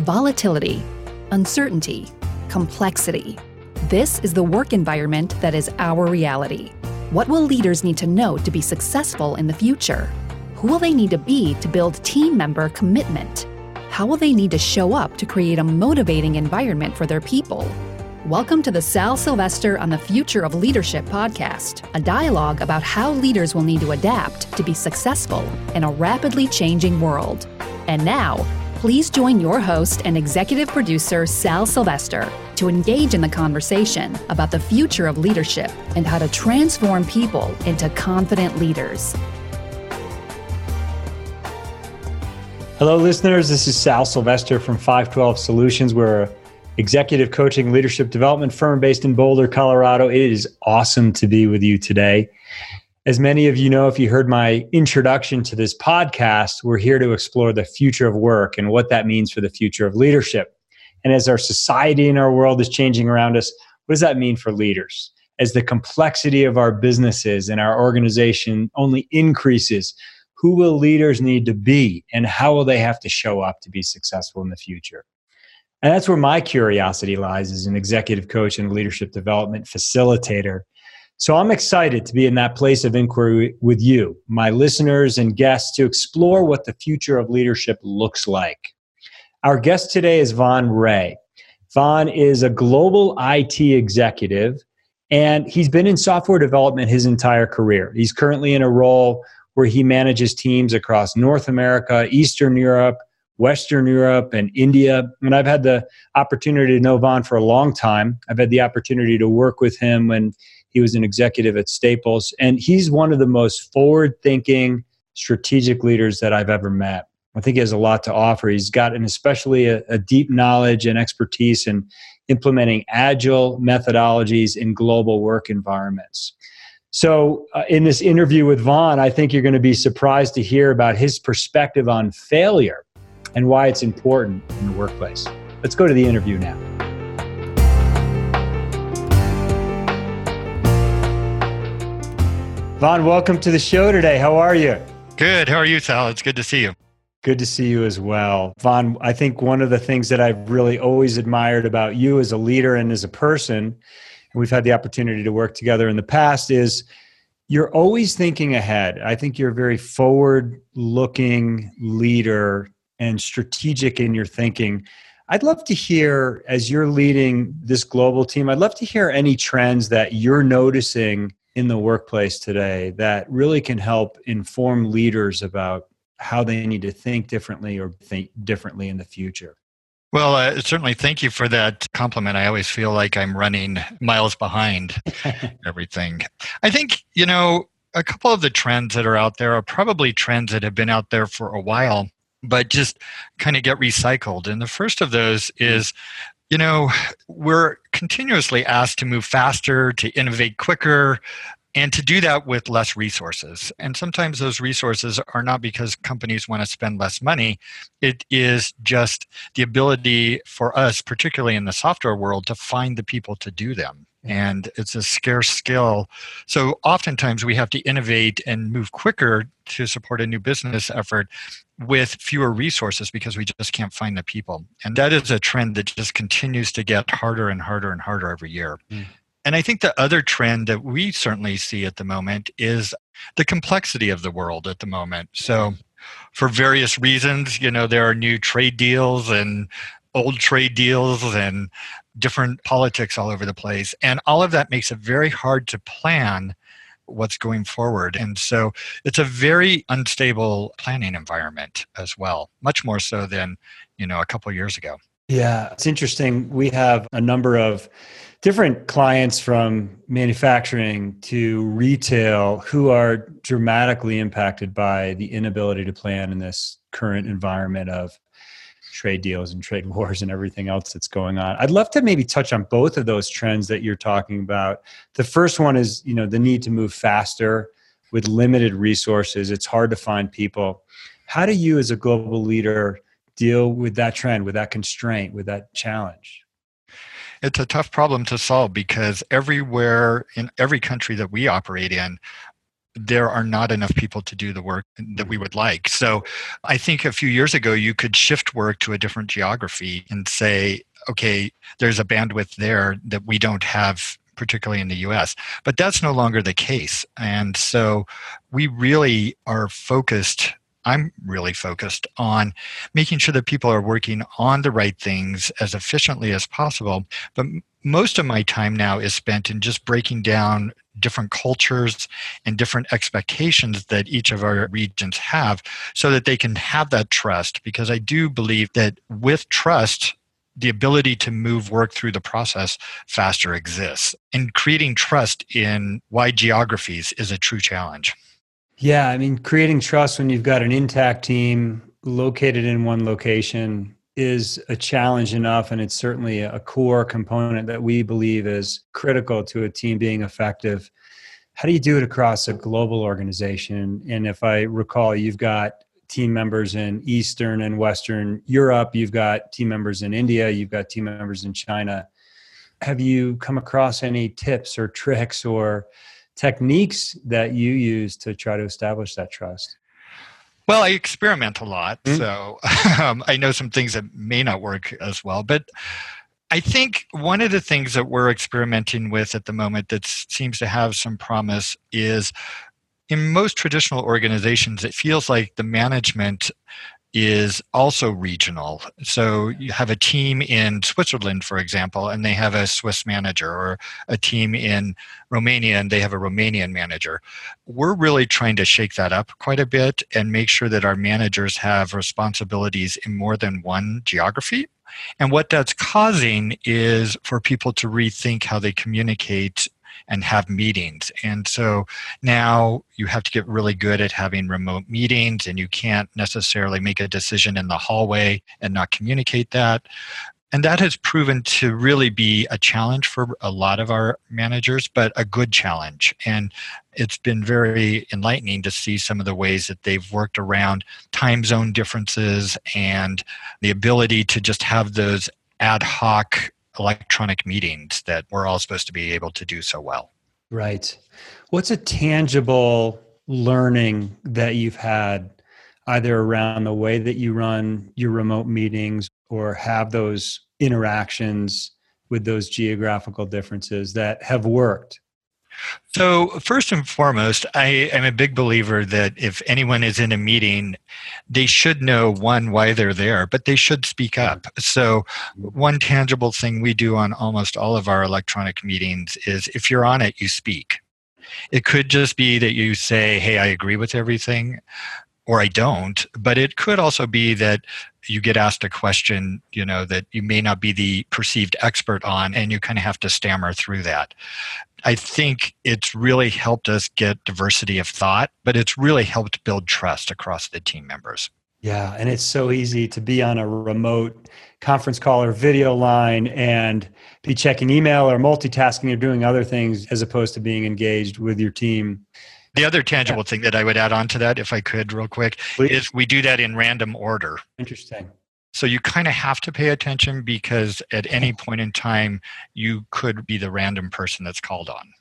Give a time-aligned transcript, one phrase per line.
[0.00, 0.82] volatility,
[1.30, 2.08] uncertainty,
[2.48, 3.38] complexity.
[3.90, 6.70] This is the work environment that is our reality.
[7.10, 10.10] What will leaders need to know to be successful in the future?
[10.54, 13.46] Who will they need to be to build team member commitment?
[13.90, 17.70] How will they need to show up to create a motivating environment for their people?
[18.24, 23.12] Welcome to the Sal Sylvester on the Future of Leadership podcast, a dialogue about how
[23.12, 25.42] leaders will need to adapt to be successful
[25.74, 27.46] in a rapidly changing world.
[27.86, 28.46] And now,
[28.80, 32.26] please join your host and executive producer, Sal Sylvester,
[32.56, 37.54] to engage in the conversation about the future of leadership and how to transform people
[37.66, 39.14] into confident leaders.
[42.78, 43.50] Hello, listeners.
[43.50, 45.92] This is Sal Sylvester from 512 Solutions.
[45.92, 46.30] We're an
[46.78, 50.08] executive coaching leadership development firm based in Boulder, Colorado.
[50.08, 52.30] It is awesome to be with you today.
[53.06, 56.98] As many of you know, if you heard my introduction to this podcast, we're here
[56.98, 60.54] to explore the future of work and what that means for the future of leadership.
[61.02, 63.50] And as our society and our world is changing around us,
[63.86, 65.12] what does that mean for leaders?
[65.38, 69.94] As the complexity of our businesses and our organization only increases,
[70.36, 73.70] who will leaders need to be and how will they have to show up to
[73.70, 75.06] be successful in the future?
[75.80, 80.60] And that's where my curiosity lies as an executive coach and leadership development facilitator.
[81.20, 85.36] So I'm excited to be in that place of inquiry with you, my listeners and
[85.36, 88.70] guests, to explore what the future of leadership looks like.
[89.44, 91.18] Our guest today is Vaughn Ray.
[91.74, 94.62] Vaughn is a global IT executive,
[95.10, 97.92] and he's been in software development his entire career.
[97.94, 102.96] He's currently in a role where he manages teams across North America, Eastern Europe,
[103.36, 105.06] Western Europe, and India.
[105.20, 108.18] And I've had the opportunity to know Vaughn for a long time.
[108.30, 110.32] I've had the opportunity to work with him when
[110.70, 112.34] he was an executive at Staples.
[112.38, 117.06] And he's one of the most forward thinking, strategic leaders that I've ever met.
[117.36, 118.48] I think he has a lot to offer.
[118.48, 121.88] He's got an especially a, a deep knowledge and expertise in
[122.28, 126.32] implementing agile methodologies in global work environments.
[126.92, 130.42] So, uh, in this interview with Vaughn, I think you're going to be surprised to
[130.42, 132.84] hear about his perspective on failure
[133.36, 135.24] and why it's important in the workplace.
[135.62, 136.79] Let's go to the interview now.
[142.80, 144.16] Vaughn, welcome to the show today.
[144.16, 144.80] How are you?
[145.18, 145.50] Good.
[145.50, 146.08] How are you, Sal?
[146.08, 146.72] It's good to see you.
[147.22, 148.54] Good to see you as well.
[148.58, 152.32] Vaughn, I think one of the things that I've really always admired about you as
[152.32, 153.74] a leader and as a person, and
[154.34, 156.84] we've had the opportunity to work together in the past, is
[157.48, 158.98] you're always thinking ahead.
[159.00, 164.86] I think you're a very forward looking leader and strategic in your thinking.
[165.28, 169.36] I'd love to hear, as you're leading this global team, I'd love to hear any
[169.36, 175.86] trends that you're noticing in the workplace today that really can help inform leaders about
[176.18, 179.56] how they need to think differently or think differently in the future.
[180.12, 182.36] Well, uh, certainly thank you for that compliment.
[182.36, 184.96] I always feel like I'm running miles behind
[185.66, 186.22] everything.
[186.62, 190.12] I think, you know, a couple of the trends that are out there are probably
[190.12, 192.08] trends that have been out there for a while,
[192.42, 192.98] but just
[193.38, 194.48] kind of get recycled.
[194.48, 195.92] And the first of those is,
[196.50, 196.90] you know,
[197.28, 201.20] we're continuously asked to move faster, to innovate quicker,
[201.74, 203.72] and to do that with less resources.
[203.78, 207.60] And sometimes those resources are not because companies want to spend less money.
[208.00, 213.04] It is just the ability for us, particularly in the software world, to find the
[213.04, 214.06] people to do them.
[214.24, 214.32] Mm-hmm.
[214.32, 216.08] And it's a scarce skill.
[216.46, 221.28] So oftentimes we have to innovate and move quicker to support a new business effort
[221.86, 224.64] with fewer resources because we just can't find the people.
[224.84, 228.30] And that is a trend that just continues to get harder and harder and harder
[228.30, 228.78] every year.
[228.90, 229.06] Mm.
[229.44, 232.94] And I think the other trend that we certainly see at the moment is
[233.36, 235.30] the complexity of the world at the moment.
[235.32, 235.74] So,
[236.32, 239.68] for various reasons, you know, there are new trade deals and
[240.14, 241.70] old trade deals and
[242.18, 243.94] different politics all over the place.
[244.02, 246.54] And all of that makes it very hard to plan
[247.12, 248.16] what's going forward.
[248.16, 248.72] And so
[249.04, 253.56] it's a very unstable planning environment as well, much more so than,
[253.98, 254.96] you know, a couple years ago.
[255.28, 256.50] Yeah, it's interesting.
[256.50, 257.88] We have a number of
[258.42, 266.32] different clients from manufacturing to retail who are dramatically impacted by the inability to plan
[266.32, 268.18] in this current environment of
[269.00, 271.56] trade deals and trade wars and everything else that's going on.
[271.56, 274.82] I'd love to maybe touch on both of those trends that you're talking about.
[275.14, 277.70] The first one is, you know, the need to move faster
[278.12, 279.50] with limited resources.
[279.50, 280.82] It's hard to find people.
[281.26, 283.00] How do you as a global leader
[283.36, 286.44] deal with that trend, with that constraint, with that challenge?
[287.42, 292.18] it's a tough problem to solve because everywhere in every country that we operate in
[293.06, 294.84] there are not enough people to do the work
[295.16, 295.88] that we would like.
[295.88, 296.22] So
[296.64, 300.28] I think a few years ago, you could shift work to a different geography and
[300.28, 305.36] say, okay, there's a bandwidth there that we don't have particularly in the US.
[305.64, 307.04] But that's no longer the case.
[307.18, 308.06] And so
[308.50, 310.54] we really are focused
[310.86, 312.54] I'm really focused on
[312.94, 317.04] making sure that people are working on the right things as efficiently as possible.
[317.34, 317.44] But
[317.84, 322.08] most of my time now is spent in just breaking down different cultures
[322.44, 325.62] and different expectations that each of our regions have
[325.94, 327.62] so that they can have that trust.
[327.62, 330.14] Because I do believe that with trust,
[330.56, 332.76] the ability to move work through the process
[333.06, 334.14] faster exists.
[334.32, 338.14] And creating trust in wide geographies is a true challenge.
[338.78, 343.94] Yeah, I mean, creating trust when you've got an intact team located in one location
[344.16, 345.70] is a challenge enough.
[345.70, 350.22] And it's certainly a core component that we believe is critical to a team being
[350.22, 350.90] effective.
[351.54, 354.02] How do you do it across a global organization?
[354.08, 359.52] And if I recall, you've got team members in Eastern and Western Europe, you've got
[359.52, 362.08] team members in India, you've got team members in China.
[362.82, 365.86] Have you come across any tips or tricks or
[366.34, 369.76] techniques that you use to try to establish that trust?
[370.68, 372.18] Well, I experiment a lot, mm-hmm.
[372.18, 372.58] so
[373.02, 375.42] um, I know some things that may not work as well.
[375.42, 375.64] But
[376.50, 380.58] I think one of the things that we're experimenting with at the moment that seems
[380.58, 382.32] to have some promise is
[383.08, 386.50] in most traditional organizations, it feels like the management
[387.12, 388.82] is also regional.
[389.02, 393.50] So you have a team in Switzerland, for example, and they have a Swiss manager,
[393.50, 393.78] or
[394.08, 394.94] a team in
[395.30, 397.20] Romania and they have a Romanian manager.
[397.66, 400.96] We're really trying to shake that up quite a bit and make sure that our
[400.96, 404.66] managers have responsibilities in more than one geography.
[405.18, 409.68] And what that's causing is for people to rethink how they communicate
[410.08, 411.10] and have meetings.
[411.22, 411.86] And so
[412.22, 416.80] now you have to get really good at having remote meetings, and you can't necessarily
[416.80, 419.82] make a decision in the hallway and not communicate that.
[420.52, 424.88] And that has proven to really be a challenge for a lot of our managers,
[424.88, 426.14] but a good challenge.
[426.26, 426.52] And
[426.94, 431.44] it's been very enlightening to see some of the ways that they've worked around time
[431.44, 433.22] zone differences and
[433.60, 438.92] the ability to just have those ad hoc electronic meetings that we're all supposed to
[438.92, 440.10] be able to do so well.
[440.50, 440.98] Right.
[441.50, 445.30] What's a tangible learning that you've had
[445.86, 451.72] either around the way that you run your remote meetings or have those interactions
[452.08, 455.00] with those geographical differences that have worked
[455.94, 460.16] so, first and foremost, I am a big believer that if anyone is in a
[460.16, 460.76] meeting,
[461.28, 464.32] they should know one, why they're there, but they should speak mm-hmm.
[464.32, 464.46] up.
[464.58, 465.04] So,
[465.36, 469.84] one tangible thing we do on almost all of our electronic meetings is if you're
[469.84, 470.78] on it, you speak.
[471.50, 474.60] It could just be that you say, Hey, I agree with everything,
[475.26, 477.60] or I don't, but it could also be that
[478.06, 482.04] you get asked a question, you know, that you may not be the perceived expert
[482.04, 484.14] on, and you kind of have to stammer through that.
[484.84, 489.66] I think it's really helped us get diversity of thought, but it's really helped build
[489.66, 491.30] trust across the team members.
[491.60, 494.28] Yeah, and it's so easy to be on a remote
[494.60, 496.88] conference call or video line and
[497.22, 501.38] be checking email or multitasking or doing other things as opposed to being engaged with
[501.38, 502.06] your team.
[502.54, 505.06] The other tangible thing that I would add on to that, if I could, real
[505.06, 505.70] quick, Please.
[505.70, 507.38] is we do that in random order.
[507.58, 508.10] Interesting.
[508.52, 512.20] So you kind of have to pay attention because at any point in time,
[512.54, 514.92] you could be the random person that's called on.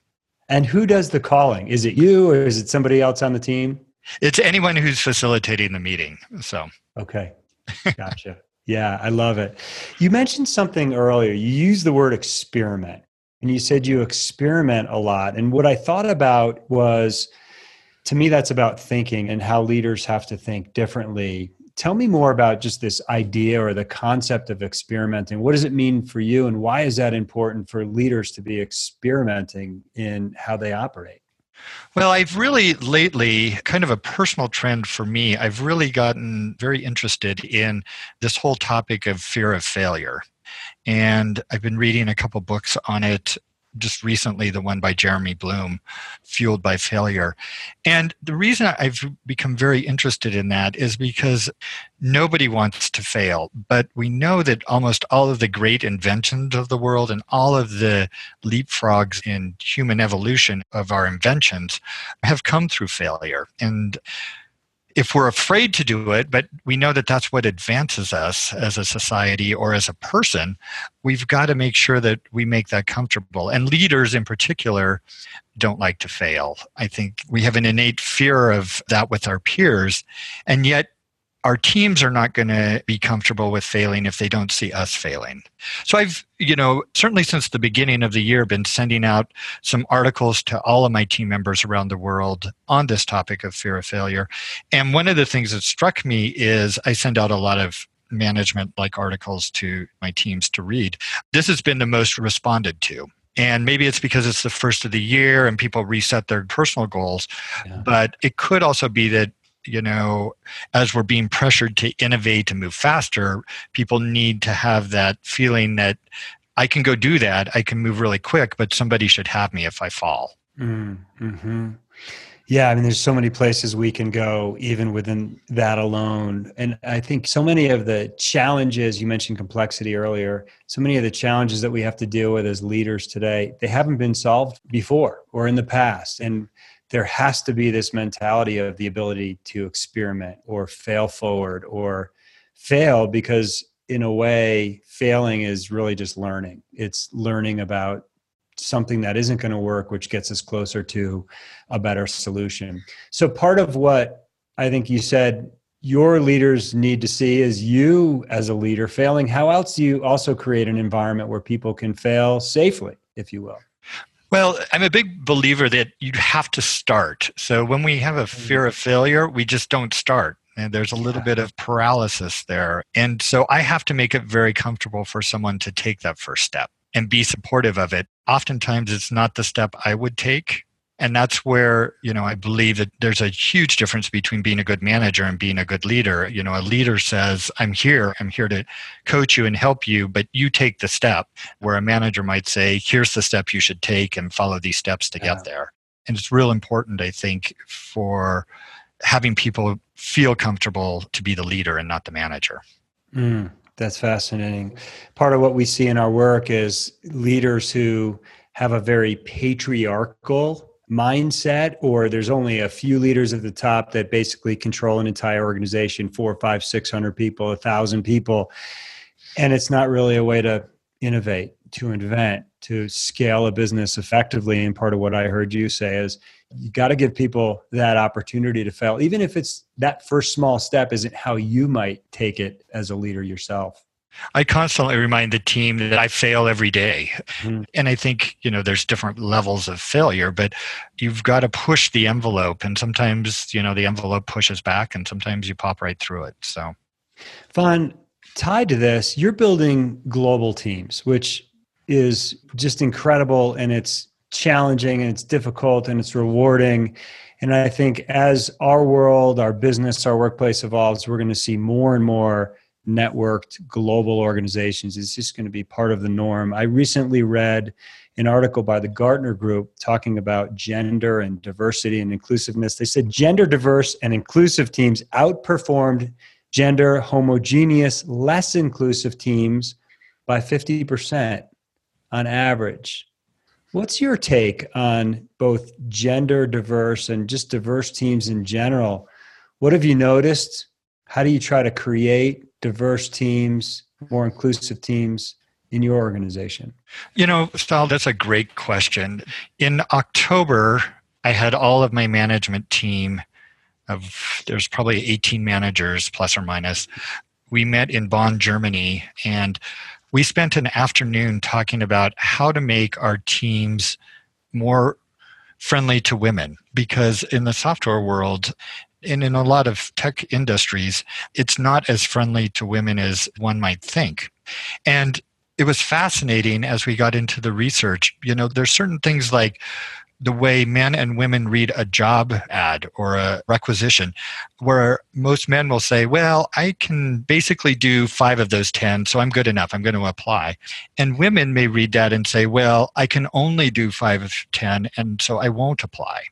[0.50, 1.68] And who does the calling?
[1.68, 3.80] Is it you or is it somebody else on the team?
[4.22, 6.18] It's anyone who's facilitating the meeting.
[6.42, 7.34] So, okay.
[7.98, 8.38] Gotcha.
[8.66, 9.60] yeah, I love it.
[10.00, 11.34] You mentioned something earlier.
[11.34, 13.04] You used the word experiment
[13.42, 15.38] and you said you experiment a lot.
[15.38, 17.30] And what I thought about was
[18.06, 22.32] to me, that's about thinking and how leaders have to think differently tell me more
[22.32, 26.48] about just this idea or the concept of experimenting what does it mean for you
[26.48, 31.22] and why is that important for leaders to be experimenting in how they operate
[31.94, 36.86] well, I've really lately, kind of a personal trend for me, I've really gotten very
[36.86, 37.84] interested in
[38.22, 40.22] this whole topic of fear of failure.
[40.86, 43.38] And I've been reading a couple books on it
[43.78, 45.80] just recently the one by Jeremy Bloom,
[46.24, 47.36] Fueled by Failure.
[47.86, 51.50] And the reason I've become very interested in that is because
[52.02, 56.70] nobody wants to fail, but we know that almost all of the great inventions of
[56.70, 58.10] the world and all of the
[58.44, 61.80] leapfrogs in human evolution of our inventions
[62.24, 63.48] have come through failure.
[63.60, 63.98] And
[65.00, 68.78] if we're afraid to do it, but we know that that's what advances us as
[68.78, 70.58] a society or as a person,
[71.04, 73.48] we've got to make sure that we make that comfortable.
[73.48, 75.02] And leaders in particular
[75.58, 76.58] don't like to fail.
[76.76, 80.04] I think we have an innate fear of that with our peers.
[80.46, 80.88] And yet,
[81.44, 84.94] our teams are not going to be comfortable with failing if they don't see us
[84.94, 85.42] failing.
[85.86, 89.86] So I've, you know, certainly since the beginning of the year been sending out some
[89.90, 93.78] articles to all of my team members around the world on this topic of fear
[93.78, 94.28] of failure.
[94.72, 97.88] And one of the things that struck me is I send out a lot of
[98.12, 100.98] management like articles to my teams to read.
[101.32, 103.08] This has been the most responded to.
[103.38, 106.88] And maybe it's because it's the first of the year and people reset their personal
[106.88, 107.28] goals.
[107.66, 107.82] Yeah.
[107.86, 109.32] But it could also be that
[109.70, 110.34] you know,
[110.74, 115.76] as we're being pressured to innovate and move faster, people need to have that feeling
[115.76, 115.98] that
[116.58, 117.56] I can go do that.
[117.56, 120.36] I can move really quick, but somebody should have me if I fall.
[120.60, 121.72] Mm-hmm.
[122.48, 126.52] Yeah, I mean, there's so many places we can go, even within that alone.
[126.58, 131.04] And I think so many of the challenges you mentioned complexity earlier, so many of
[131.04, 134.60] the challenges that we have to deal with as leaders today, they haven't been solved
[134.68, 136.20] before or in the past.
[136.20, 136.48] And
[136.90, 142.12] there has to be this mentality of the ability to experiment or fail forward or
[142.56, 146.62] fail because in a way failing is really just learning.
[146.74, 148.04] It's learning about
[148.58, 151.26] something that isn't going to work which gets us closer to
[151.70, 152.84] a better solution.
[153.10, 154.26] So part of what
[154.58, 155.50] i think you said
[155.82, 159.28] your leaders need to see is you as a leader failing.
[159.28, 163.42] How else do you also create an environment where people can fail safely if you
[163.42, 163.60] will
[164.32, 167.32] well, I'm a big believer that you have to start.
[167.38, 168.30] So when we have a mm.
[168.30, 170.38] fear of failure, we just don't start.
[170.58, 172.84] And there's a little bit of paralysis there.
[172.94, 176.44] And so I have to make it very comfortable for someone to take that first
[176.44, 178.08] step and be supportive of it.
[178.28, 180.64] Oftentimes, it's not the step I would take
[181.00, 184.64] and that's where you know i believe that there's a huge difference between being a
[184.64, 186.28] good manager and being a good leader.
[186.28, 188.14] You know a leader says i'm here.
[188.20, 188.66] I'm here to
[189.06, 191.28] coach you and help you but you take the step.
[191.60, 195.10] Where a manager might say here's the step you should take and follow these steps
[195.12, 195.36] to yeah.
[195.36, 195.74] get there.
[196.08, 198.46] And it's real important i think for
[199.02, 202.62] having people feel comfortable to be the leader and not the manager.
[203.16, 204.78] Mm, that's fascinating.
[205.16, 208.20] Part of what we see in our work is leaders who
[208.54, 214.10] have a very patriarchal mindset or there's only a few leaders at the top that
[214.10, 218.52] basically control an entire organization four five six hundred people a thousand people.
[219.38, 220.68] And it's not really a way to
[221.02, 224.66] innovate to invent to scale a business effectively.
[224.66, 226.18] And part of what i heard you say is
[226.56, 230.58] you got to give people that opportunity to fail even if it's that first small
[230.58, 233.86] step isn't how you might take it as a leader yourself
[234.34, 237.12] I constantly remind the team that I fail every day.
[237.42, 237.64] Mm-hmm.
[237.74, 240.54] And I think, you know, there's different levels of failure, but
[241.00, 242.64] you've got to push the envelope.
[242.64, 246.36] And sometimes, you know, the envelope pushes back and sometimes you pop right through it.
[246.42, 246.74] So,
[247.54, 247.94] Vaughn,
[248.36, 251.48] tied to this, you're building global teams, which
[251.88, 256.96] is just incredible and it's challenging and it's difficult and it's rewarding.
[257.42, 261.58] And I think as our world, our business, our workplace evolves, we're going to see
[261.58, 262.56] more and more
[262.88, 266.54] networked global organizations is just going to be part of the norm.
[266.54, 267.74] I recently read
[268.18, 272.76] an article by the Gartner Group talking about gender and diversity and inclusiveness.
[272.76, 276.14] They said gender diverse and inclusive teams outperformed
[276.52, 279.76] gender homogeneous, less inclusive teams
[280.26, 281.44] by 50%
[282.12, 283.08] on average.
[283.72, 289.08] What's your take on both gender diverse and just diverse teams in general?
[289.60, 290.68] What have you noticed?
[291.06, 295.36] How do you try to create diverse teams, more inclusive teams
[295.72, 296.74] in your organization?
[297.16, 299.24] You know, Sal, that's a great question.
[299.60, 300.84] In October,
[301.24, 303.22] I had all of my management team
[303.88, 306.88] of there's probably 18 managers plus or minus.
[307.50, 309.60] We met in Bonn, Germany, and
[310.12, 313.98] we spent an afternoon talking about how to make our teams
[314.54, 314.98] more
[315.58, 318.54] friendly to women because in the software world
[319.04, 321.04] and in a lot of tech industries,
[321.34, 324.32] it's not as friendly to women as one might think.
[324.86, 325.22] And
[325.58, 328.16] it was fascinating as we got into the research.
[328.24, 329.62] You know, there's certain things like
[330.22, 334.14] the way men and women read a job ad or a requisition,
[334.60, 339.20] where most men will say, Well, I can basically do five of those 10, so
[339.20, 339.74] I'm good enough.
[339.74, 340.58] I'm going to apply.
[340.98, 344.90] And women may read that and say, Well, I can only do five of 10,
[344.98, 346.24] and so I won't apply.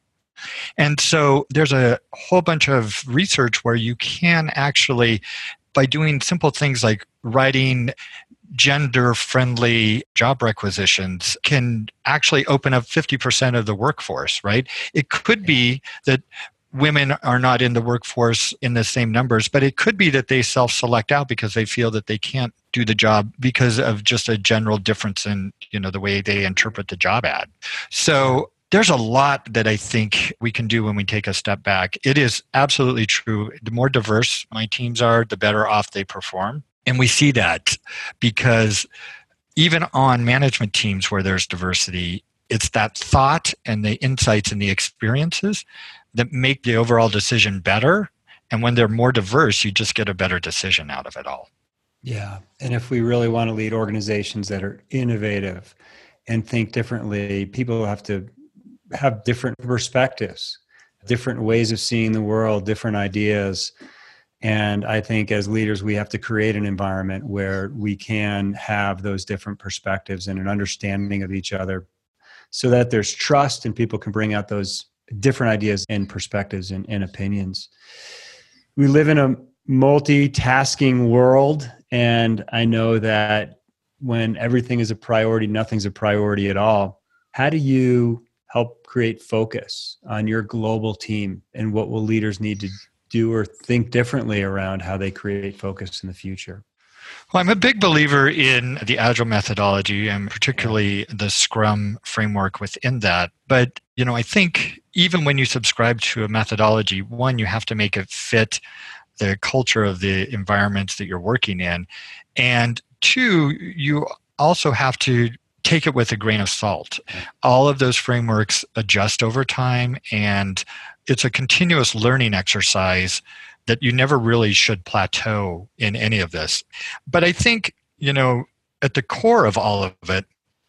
[0.77, 5.21] And so there's a whole bunch of research where you can actually,
[5.73, 7.91] by doing simple things like writing
[8.53, 14.67] gender friendly job requisitions can actually open up 50% of the workforce, right?
[14.93, 16.21] It could be that
[16.73, 20.27] women are not in the workforce in the same numbers, but it could be that
[20.27, 24.03] they self select out because they feel that they can't do the job because of
[24.03, 27.49] just a general difference in you know the way they interpret the job ad.
[27.89, 31.63] So there's a lot that I think we can do when we take a step
[31.63, 31.97] back.
[32.03, 33.51] It is absolutely true.
[33.63, 36.63] The more diverse my teams are, the better off they perform.
[36.85, 37.77] And we see that
[38.19, 38.85] because
[39.55, 44.69] even on management teams where there's diversity, it's that thought and the insights and the
[44.69, 45.65] experiences
[46.13, 48.09] that make the overall decision better.
[48.51, 51.49] And when they're more diverse, you just get a better decision out of it all.
[52.03, 52.39] Yeah.
[52.61, 55.75] And if we really want to lead organizations that are innovative
[56.27, 58.29] and think differently, people have to
[58.93, 60.59] have different perspectives,
[61.05, 63.73] different ways of seeing the world, different ideas.
[64.41, 69.01] And I think as leaders, we have to create an environment where we can have
[69.01, 71.87] those different perspectives and an understanding of each other
[72.49, 74.85] so that there's trust and people can bring out those
[75.19, 77.69] different ideas and perspectives and, and opinions.
[78.75, 79.35] We live in a
[79.69, 83.61] multitasking world, and I know that
[83.99, 87.01] when everything is a priority, nothing's a priority at all.
[87.31, 92.59] How do you help create focus on your global team and what will leaders need
[92.59, 92.69] to
[93.09, 96.63] do or think differently around how they create focus in the future?
[97.31, 102.99] Well, I'm a big believer in the agile methodology and particularly the Scrum framework within
[102.99, 103.31] that.
[103.47, 107.65] But, you know, I think even when you subscribe to a methodology, one, you have
[107.67, 108.59] to make it fit
[109.19, 111.87] the culture of the environments that you're working in.
[112.35, 114.05] And two, you
[114.37, 115.29] also have to
[115.67, 116.97] take it with a grain of salt.
[117.43, 120.63] All of those frameworks adjust over time, and
[121.07, 123.21] it's a continuous learning exercise
[123.65, 126.63] that you never really should plateau in any of this.
[127.05, 128.45] But I think, you know,
[128.81, 130.25] at the core of all of it,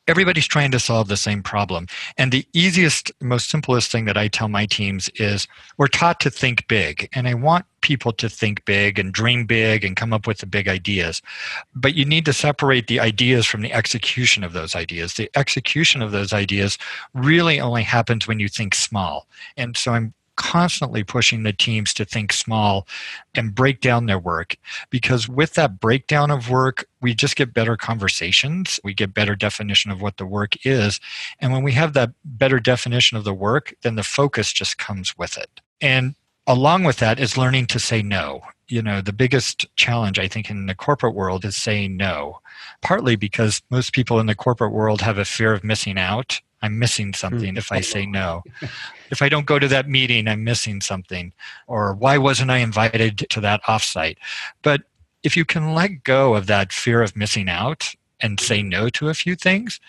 [0.08, 1.86] everybody's trying to solve the same problem.
[2.16, 5.46] And the easiest, most simplest thing that I tell my teams is
[5.76, 7.08] we're taught to think big.
[7.12, 10.46] And I want people to think big and dream big and come up with the
[10.46, 11.22] big ideas.
[11.74, 15.14] But you need to separate the ideas from the execution of those ideas.
[15.14, 16.78] The execution of those ideas
[17.14, 19.28] really only happens when you think small.
[19.56, 22.86] And so I'm constantly pushing the teams to think small
[23.34, 24.56] and break down their work
[24.88, 29.90] because with that breakdown of work we just get better conversations we get better definition
[29.90, 31.00] of what the work is
[31.40, 35.18] and when we have that better definition of the work then the focus just comes
[35.18, 35.60] with it.
[35.80, 36.14] And
[36.46, 38.40] along with that is learning to say no.
[38.68, 42.40] You know the biggest challenge i think in the corporate world is saying no
[42.82, 46.78] partly because most people in the corporate world have a fear of missing out I'm
[46.78, 47.14] missing hmm.
[47.14, 48.42] something if I say no.
[49.10, 51.32] if I don't go to that meeting, I'm missing something.
[51.66, 54.16] Or why wasn't I invited to that offsite?
[54.62, 54.82] But
[55.22, 58.68] if you can let go of that fear of missing out and say mm-hmm.
[58.68, 59.80] no to a few things,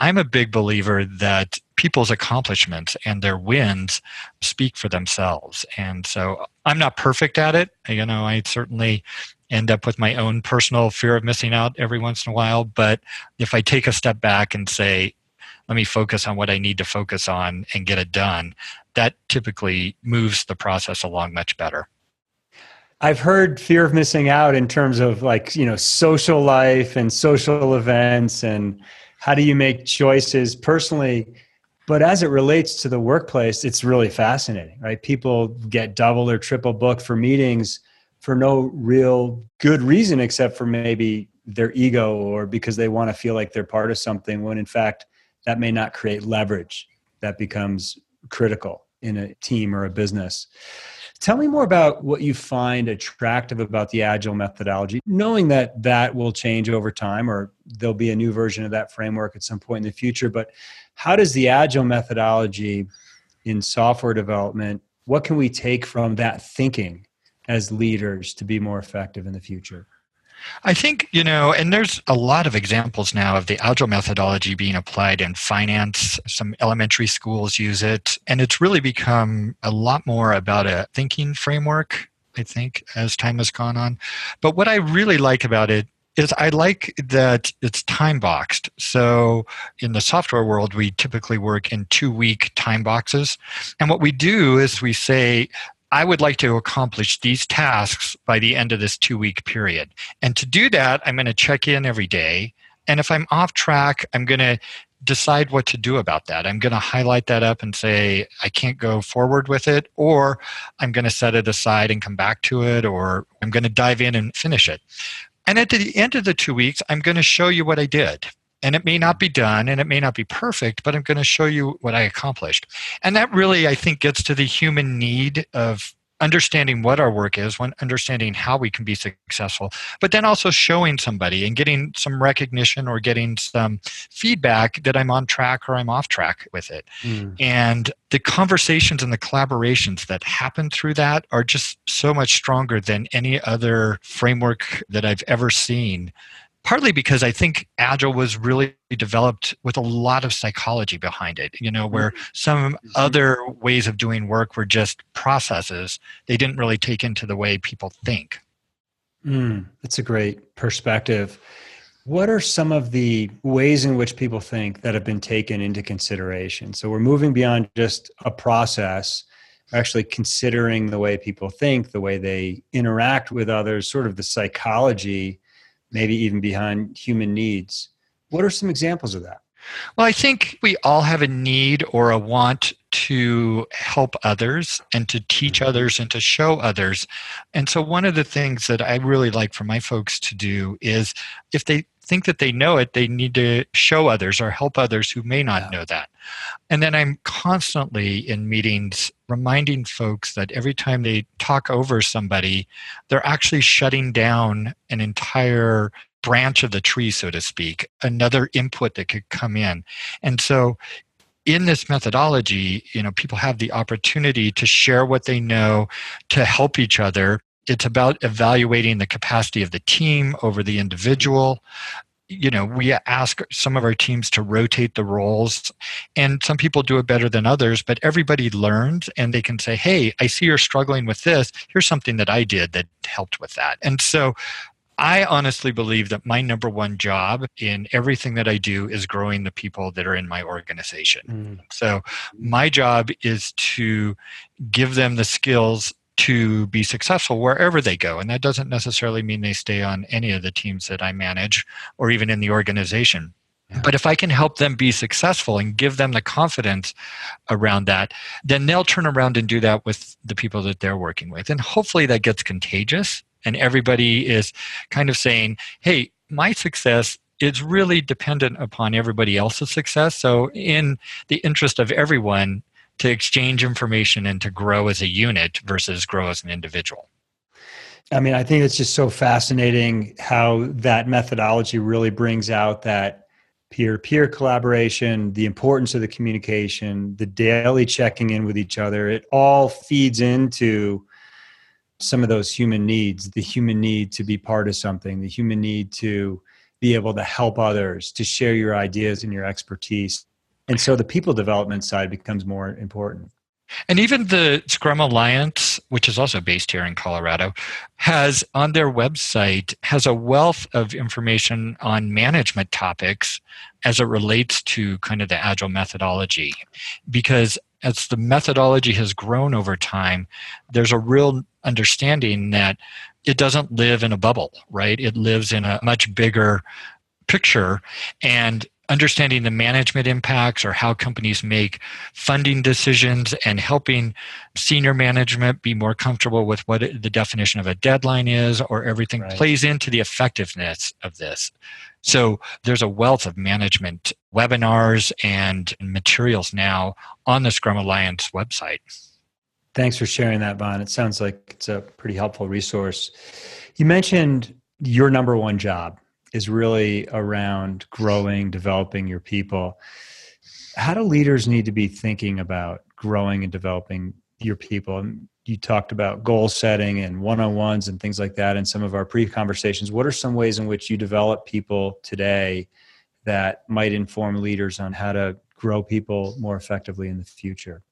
[0.00, 4.00] I'm a big believer that people's accomplishments and their wins
[4.40, 5.66] speak for themselves.
[5.76, 7.70] And so I'm not perfect at it.
[7.88, 9.02] You know, I certainly
[9.50, 12.64] end up with my own personal fear of missing out every once in a while.
[12.64, 13.00] But
[13.38, 15.14] if I take a step back and say,
[15.68, 18.54] let me focus on what I need to focus on and get it done,
[18.94, 21.88] that typically moves the process along much better.
[23.00, 27.12] I've heard fear of missing out in terms of like, you know, social life and
[27.12, 28.80] social events and
[29.18, 31.34] how do you make choices personally.
[31.86, 35.02] But as it relates to the workplace, it's really fascinating, right?
[35.02, 37.80] People get double or triple booked for meetings
[38.20, 43.14] for no real good reason except for maybe their ego or because they want to
[43.14, 45.04] feel like they're part of something when in fact
[45.46, 46.88] that may not create leverage
[47.20, 50.46] that becomes critical in a team or a business.
[51.20, 56.14] Tell me more about what you find attractive about the agile methodology, knowing that that
[56.14, 59.58] will change over time or there'll be a new version of that framework at some
[59.58, 60.28] point in the future.
[60.28, 60.50] But
[60.94, 62.88] how does the agile methodology
[63.44, 67.06] in software development, what can we take from that thinking
[67.48, 69.86] as leaders to be more effective in the future?
[70.64, 74.54] I think, you know, and there's a lot of examples now of the Agile methodology
[74.54, 76.18] being applied in finance.
[76.26, 78.18] Some elementary schools use it.
[78.26, 83.38] And it's really become a lot more about a thinking framework, I think, as time
[83.38, 83.98] has gone on.
[84.40, 88.70] But what I really like about it is I like that it's time boxed.
[88.78, 89.46] So
[89.80, 93.36] in the software world, we typically work in two week time boxes.
[93.80, 95.48] And what we do is we say,
[95.92, 99.94] I would like to accomplish these tasks by the end of this two week period.
[100.22, 102.54] And to do that, I'm going to check in every day.
[102.86, 104.58] And if I'm off track, I'm going to
[105.04, 106.46] decide what to do about that.
[106.46, 110.38] I'm going to highlight that up and say, I can't go forward with it, or
[110.80, 113.68] I'm going to set it aside and come back to it, or I'm going to
[113.68, 114.80] dive in and finish it.
[115.46, 117.86] And at the end of the two weeks, I'm going to show you what I
[117.86, 118.26] did.
[118.64, 121.18] And it may not be done and it may not be perfect but i'm going
[121.18, 122.66] to show you what i accomplished
[123.02, 127.36] and that really i think gets to the human need of understanding what our work
[127.36, 131.92] is, when understanding how we can be successful, but then also showing somebody and getting
[131.96, 136.70] some recognition or getting some feedback that I'm on track or I'm off track with
[136.70, 136.86] it.
[137.02, 137.36] Mm.
[137.40, 142.80] And the conversations and the collaborations that happen through that are just so much stronger
[142.80, 146.12] than any other framework that I've ever seen
[146.64, 151.54] partly because I think Agile was really developed with a lot of psychology behind it,
[151.60, 152.22] you know, where mm-hmm.
[152.32, 152.88] some mm-hmm.
[152.96, 156.00] other ways of doing work were just processes.
[156.26, 158.40] They didn't really take into the way people think.
[159.24, 161.38] Mm, that's a great perspective.
[162.04, 165.82] What are some of the ways in which people think that have been taken into
[165.82, 166.74] consideration?
[166.74, 169.24] So we're moving beyond just a process,
[169.72, 174.22] actually considering the way people think, the way they interact with others, sort of the
[174.22, 175.40] psychology
[175.94, 177.88] maybe even behind human needs.
[178.28, 179.40] What are some examples of that?
[179.96, 185.08] Well, I think we all have a need or a want to help others and
[185.08, 185.68] to teach mm-hmm.
[185.68, 187.06] others and to show others.
[187.54, 190.76] And so, one of the things that I really like for my folks to do
[190.82, 191.14] is
[191.52, 195.10] if they think that they know it, they need to show others or help others
[195.10, 195.78] who may not yeah.
[195.78, 196.08] know that.
[196.70, 202.66] And then I'm constantly in meetings reminding folks that every time they talk over somebody,
[203.08, 205.90] they're actually shutting down an entire
[206.22, 209.84] branch of the tree, so to speak, another input that could come in.
[210.22, 210.78] And so
[211.44, 215.88] in this methodology, you know, people have the opportunity to share what they know,
[216.30, 221.62] to help each other, it's about evaluating the capacity of the team over the individual
[222.28, 225.70] you know we ask some of our teams to rotate the roles
[226.16, 229.76] and some people do it better than others but everybody learns and they can say
[229.76, 233.54] hey i see you're struggling with this here's something that i did that helped with
[233.54, 234.34] that and so
[234.96, 239.42] I honestly believe that my number one job in everything that I do is growing
[239.42, 241.22] the people that are in my organization.
[241.28, 241.72] Mm.
[241.72, 242.02] So,
[242.38, 244.16] my job is to
[244.70, 248.18] give them the skills to be successful wherever they go.
[248.18, 251.66] And that doesn't necessarily mean they stay on any of the teams that I manage
[251.98, 253.34] or even in the organization.
[253.70, 253.80] Yeah.
[253.82, 256.94] But if I can help them be successful and give them the confidence
[257.50, 258.12] around that,
[258.44, 261.50] then they'll turn around and do that with the people that they're working with.
[261.50, 264.52] And hopefully that gets contagious and everybody is
[264.90, 270.14] kind of saying, hey, my success is really dependent upon everybody else's success.
[270.14, 270.98] So, in
[271.28, 272.62] the interest of everyone,
[272.98, 277.08] to exchange information and to grow as a unit versus grow as an individual.
[278.12, 283.26] I mean, I think it's just so fascinating how that methodology really brings out that
[283.70, 289.08] peer peer collaboration, the importance of the communication, the daily checking in with each other.
[289.08, 291.04] It all feeds into
[291.98, 295.60] some of those human needs the human need to be part of something, the human
[295.60, 296.42] need to
[296.80, 300.26] be able to help others, to share your ideas and your expertise.
[300.68, 303.30] And so the people development side becomes more important.
[303.88, 307.52] And even the Scrum Alliance, which is also based here in Colorado,
[307.96, 313.40] has on their website has a wealth of information on management topics
[313.84, 316.52] as it relates to kind of the agile methodology.
[317.10, 320.26] Because as the methodology has grown over time,
[320.72, 322.78] there's a real understanding that
[323.24, 325.00] it doesn't live in a bubble, right?
[325.00, 326.62] It lives in a much bigger
[327.26, 327.80] picture
[328.22, 331.80] and understanding the management impacts or how companies make
[332.12, 334.14] funding decisions and helping
[334.56, 339.22] senior management be more comfortable with what the definition of a deadline is or everything
[339.22, 339.36] right.
[339.36, 341.50] plays into the effectiveness of this
[342.02, 346.94] so there's a wealth of management webinars and materials now
[347.26, 348.80] on the scrum alliance website
[349.74, 350.82] thanks for sharing that Vaughn.
[350.82, 353.10] it sounds like it's a pretty helpful resource
[353.76, 355.98] you mentioned your number one job
[356.34, 359.78] is really around growing, developing your people.
[360.76, 365.06] How do leaders need to be thinking about growing and developing your people?
[365.44, 368.82] You talked about goal setting and one on ones and things like that in some
[368.82, 369.92] of our pre conversations.
[369.92, 372.68] What are some ways in which you develop people today
[373.24, 377.84] that might inform leaders on how to grow people more effectively in the future?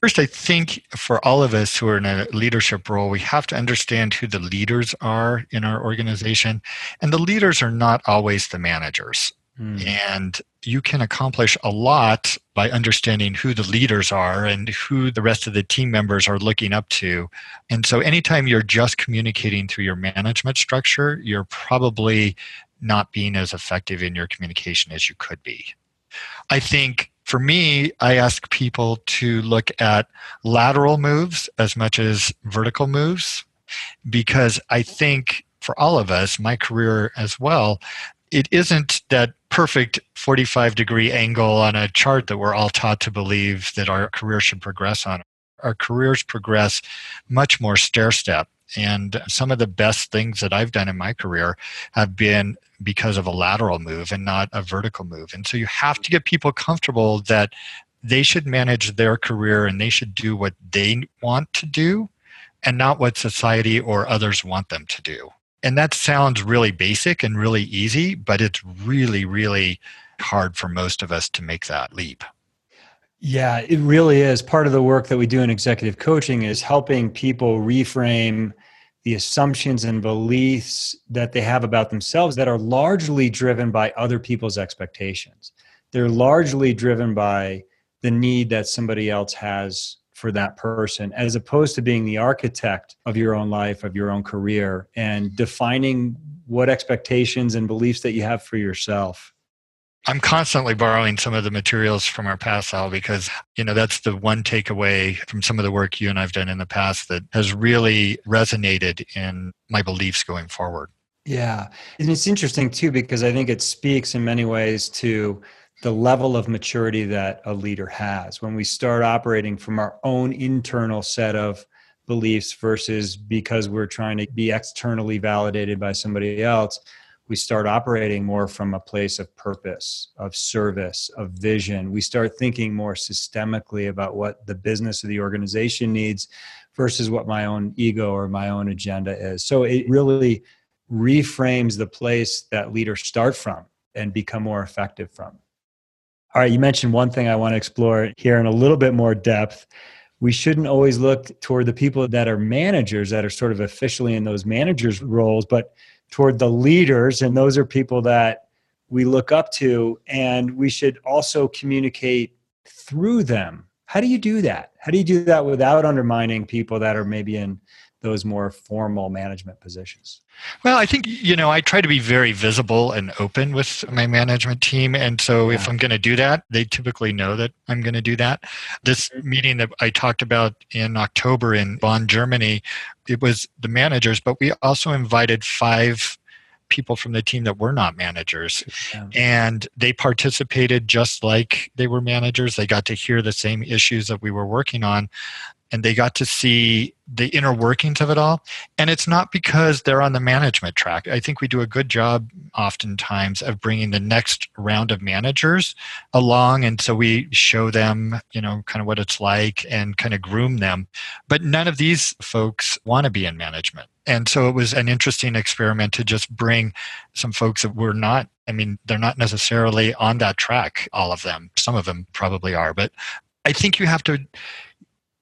[0.00, 3.48] First, I think for all of us who are in a leadership role, we have
[3.48, 6.62] to understand who the leaders are in our organization.
[7.02, 9.32] And the leaders are not always the managers.
[9.60, 9.84] Mm.
[9.86, 15.22] And you can accomplish a lot by understanding who the leaders are and who the
[15.22, 17.28] rest of the team members are looking up to.
[17.68, 22.36] And so, anytime you're just communicating through your management structure, you're probably
[22.80, 25.64] not being as effective in your communication as you could be.
[26.50, 30.08] I think for me, I ask people to look at
[30.44, 33.44] lateral moves as much as vertical moves
[34.08, 37.82] because I think for all of us, my career as well,
[38.30, 43.10] it isn't that perfect 45 degree angle on a chart that we're all taught to
[43.10, 45.22] believe that our career should progress on.
[45.62, 46.80] Our careers progress
[47.28, 48.48] much more stair step.
[48.76, 51.56] And some of the best things that I've done in my career
[51.92, 55.32] have been because of a lateral move and not a vertical move.
[55.32, 57.52] And so you have to get people comfortable that
[58.02, 62.08] they should manage their career and they should do what they want to do
[62.62, 65.30] and not what society or others want them to do.
[65.62, 69.80] And that sounds really basic and really easy, but it's really, really
[70.20, 72.22] hard for most of us to make that leap.
[73.20, 74.42] Yeah, it really is.
[74.42, 78.52] Part of the work that we do in executive coaching is helping people reframe
[79.02, 84.18] the assumptions and beliefs that they have about themselves that are largely driven by other
[84.18, 85.52] people's expectations.
[85.92, 87.64] They're largely driven by
[88.02, 92.96] the need that somebody else has for that person as opposed to being the architect
[93.06, 98.12] of your own life of your own career and defining what expectations and beliefs that
[98.12, 99.32] you have for yourself
[100.06, 104.00] i'm constantly borrowing some of the materials from our past Sal because you know that's
[104.00, 107.08] the one takeaway from some of the work you and i've done in the past
[107.08, 110.90] that has really resonated in my beliefs going forward.
[111.24, 111.68] Yeah.
[111.98, 115.42] And it's interesting too because i think it speaks in many ways to
[115.82, 118.42] the level of maturity that a leader has.
[118.42, 121.64] When we start operating from our own internal set of
[122.06, 126.80] beliefs versus because we're trying to be externally validated by somebody else
[127.28, 131.92] we start operating more from a place of purpose of service of vision.
[131.92, 136.28] We start thinking more systemically about what the business of the organization needs
[136.74, 139.44] versus what my own ego or my own agenda is.
[139.44, 140.42] So it really
[140.90, 145.38] reframes the place that leaders start from and become more effective from.
[146.34, 148.94] All right, you mentioned one thing I want to explore here in a little bit
[148.94, 149.66] more depth.
[150.20, 154.14] We shouldn't always look toward the people that are managers that are sort of officially
[154.14, 155.74] in those managers roles, but
[156.10, 158.48] toward the leaders and those are people that
[158.88, 163.66] we look up to and we should also communicate through them.
[163.86, 164.72] How do you do that?
[164.78, 167.60] How do you do that without undermining people that are maybe in
[168.00, 170.20] those more formal management positions?
[170.62, 174.06] Well, I think, you know, I try to be very visible and open with my
[174.06, 174.94] management team.
[174.94, 175.56] And so yeah.
[175.56, 178.44] if I'm going to do that, they typically know that I'm going to do that.
[178.84, 179.28] This mm-hmm.
[179.28, 182.62] meeting that I talked about in October in Bonn, Germany,
[183.08, 186.18] it was the managers, but we also invited five
[186.68, 189.08] people from the team that were not managers yeah.
[189.14, 194.06] and they participated just like they were managers they got to hear the same issues
[194.06, 195.08] that we were working on
[195.70, 198.42] and they got to see the inner workings of it all.
[198.76, 201.08] And it's not because they're on the management track.
[201.08, 205.74] I think we do a good job oftentimes of bringing the next round of managers
[206.12, 206.64] along.
[206.64, 210.22] And so we show them, you know, kind of what it's like and kind of
[210.22, 210.86] groom them.
[211.28, 213.88] But none of these folks want to be in management.
[214.06, 216.72] And so it was an interesting experiment to just bring
[217.14, 221.22] some folks that were not I mean, they're not necessarily on that track, all of
[221.22, 221.50] them.
[221.56, 222.92] Some of them probably are, but
[223.44, 224.18] I think you have to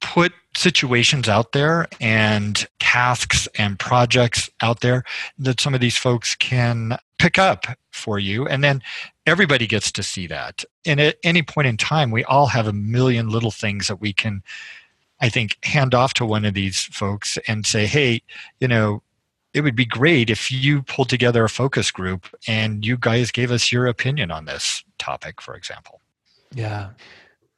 [0.01, 5.05] put situations out there and tasks and projects out there
[5.39, 8.47] that some of these folks can pick up for you.
[8.47, 8.83] And then
[9.27, 10.65] everybody gets to see that.
[10.87, 14.13] And at any point in time we all have a million little things that we
[14.13, 14.43] can
[15.21, 18.21] i think hand off to one of these folks and say hey
[18.61, 19.03] you know
[19.55, 23.51] it would be great if you pulled together a focus group and you guys gave
[23.51, 26.03] us your opinion on this topic for example.
[26.53, 26.91] Yeah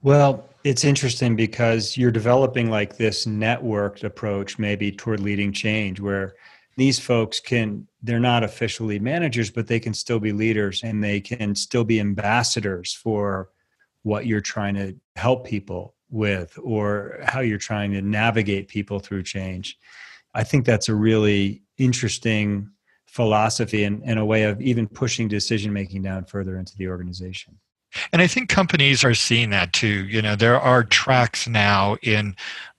[0.02, 6.34] well, it's interesting because you're developing like this networked approach, maybe toward leading change, where
[6.76, 11.20] these folks can, they're not officially managers, but they can still be leaders and they
[11.20, 13.50] can still be ambassadors for
[14.02, 19.22] what you're trying to help people with or how you're trying to navigate people through
[19.22, 19.76] change.
[20.34, 22.70] I think that's a really interesting
[23.06, 27.58] philosophy and, and a way of even pushing decision making down further into the organization.
[28.12, 30.07] And I think companies are seeing that too.
[30.07, 32.37] You know, there are tracks now in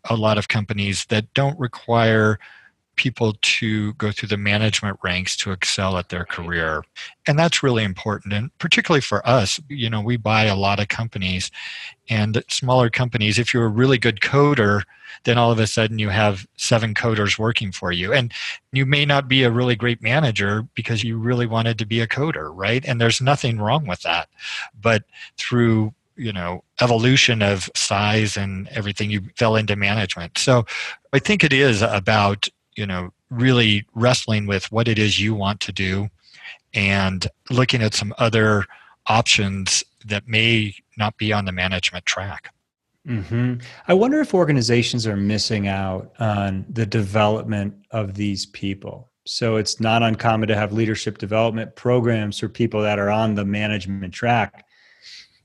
[0.10, 2.40] a lot of companies that don't require
[3.00, 6.84] people to go through the management ranks to excel at their career.
[7.26, 8.34] And that's really important.
[8.34, 11.50] And particularly for us, you know, we buy a lot of companies
[12.10, 13.40] and smaller companies.
[13.40, 14.84] If you're a really good coder,
[15.24, 18.12] then all of a sudden you have seven coders working for you.
[18.12, 18.34] And
[18.74, 22.08] you may not be a really great manager because you really wanted to be a
[22.08, 22.84] coder, right?
[22.86, 24.28] And there's nothing wrong with that.
[24.78, 25.06] But
[25.38, 30.66] through you know evolution of size and everything you fell into management so
[31.14, 32.50] i think it is about
[32.80, 36.10] you know really wrestling with what it is you want to do
[36.74, 38.66] and looking at some other
[39.08, 42.54] options that may not be on the management track
[43.08, 43.56] mm-hmm.
[43.88, 49.80] i wonder if organizations are missing out on the development of these people So it's
[49.80, 54.66] not uncommon to have leadership development programs for people that are on the management track.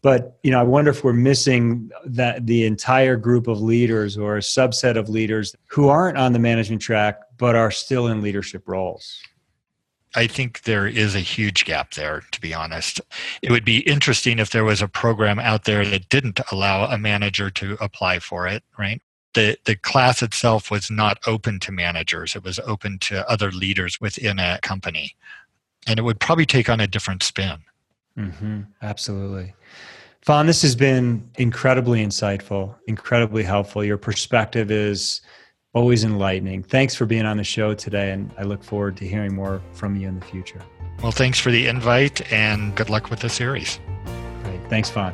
[0.01, 4.37] But you know, I wonder if we're missing that the entire group of leaders or
[4.37, 8.67] a subset of leaders who aren't on the management track but are still in leadership
[8.67, 9.21] roles.
[10.15, 13.03] I think there is a huge gap there, to be honest.
[13.43, 16.97] It would be interesting if there was a program out there that didn't allow a
[16.97, 19.03] manager to apply for it, right?
[19.35, 24.01] The, the class itself was not open to managers, it was open to other leaders
[24.01, 25.15] within a company.
[25.87, 27.59] And it would probably take on a different spin.
[28.19, 28.61] Mm-hmm.
[28.81, 29.53] Absolutely.
[30.25, 33.85] Vaughn, this has been incredibly insightful, incredibly helpful.
[33.85, 35.21] Your perspective is
[35.75, 36.63] always enlightening.
[36.63, 39.97] Thanks for being on the show today, and I look forward to hearing more from
[39.97, 40.63] you in the future.
[41.03, 43.79] Well, thanks for the invite, and good luck with the series.
[44.45, 44.61] Great.
[44.71, 45.13] Thanks, Vaughn.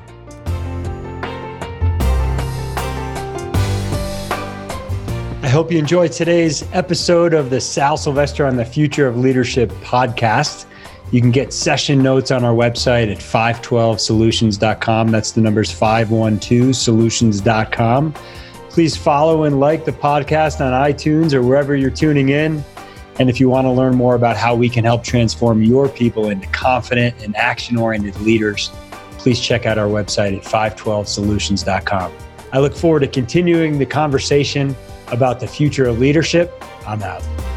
[5.42, 9.70] I hope you enjoyed today's episode of the Sal Silvester on the Future of Leadership
[9.82, 10.66] podcast.
[11.10, 15.10] You can get session notes on our website at 512solutions.com.
[15.10, 18.14] That's the numbers 512solutions.com.
[18.70, 22.64] Please follow and like the podcast on iTunes or wherever you're tuning in.
[23.18, 26.30] And if you want to learn more about how we can help transform your people
[26.30, 28.70] into confident and action oriented leaders,
[29.18, 32.12] please check out our website at 512solutions.com.
[32.52, 34.74] I look forward to continuing the conversation
[35.08, 36.54] about the future of leadership.
[36.86, 37.49] I'm out.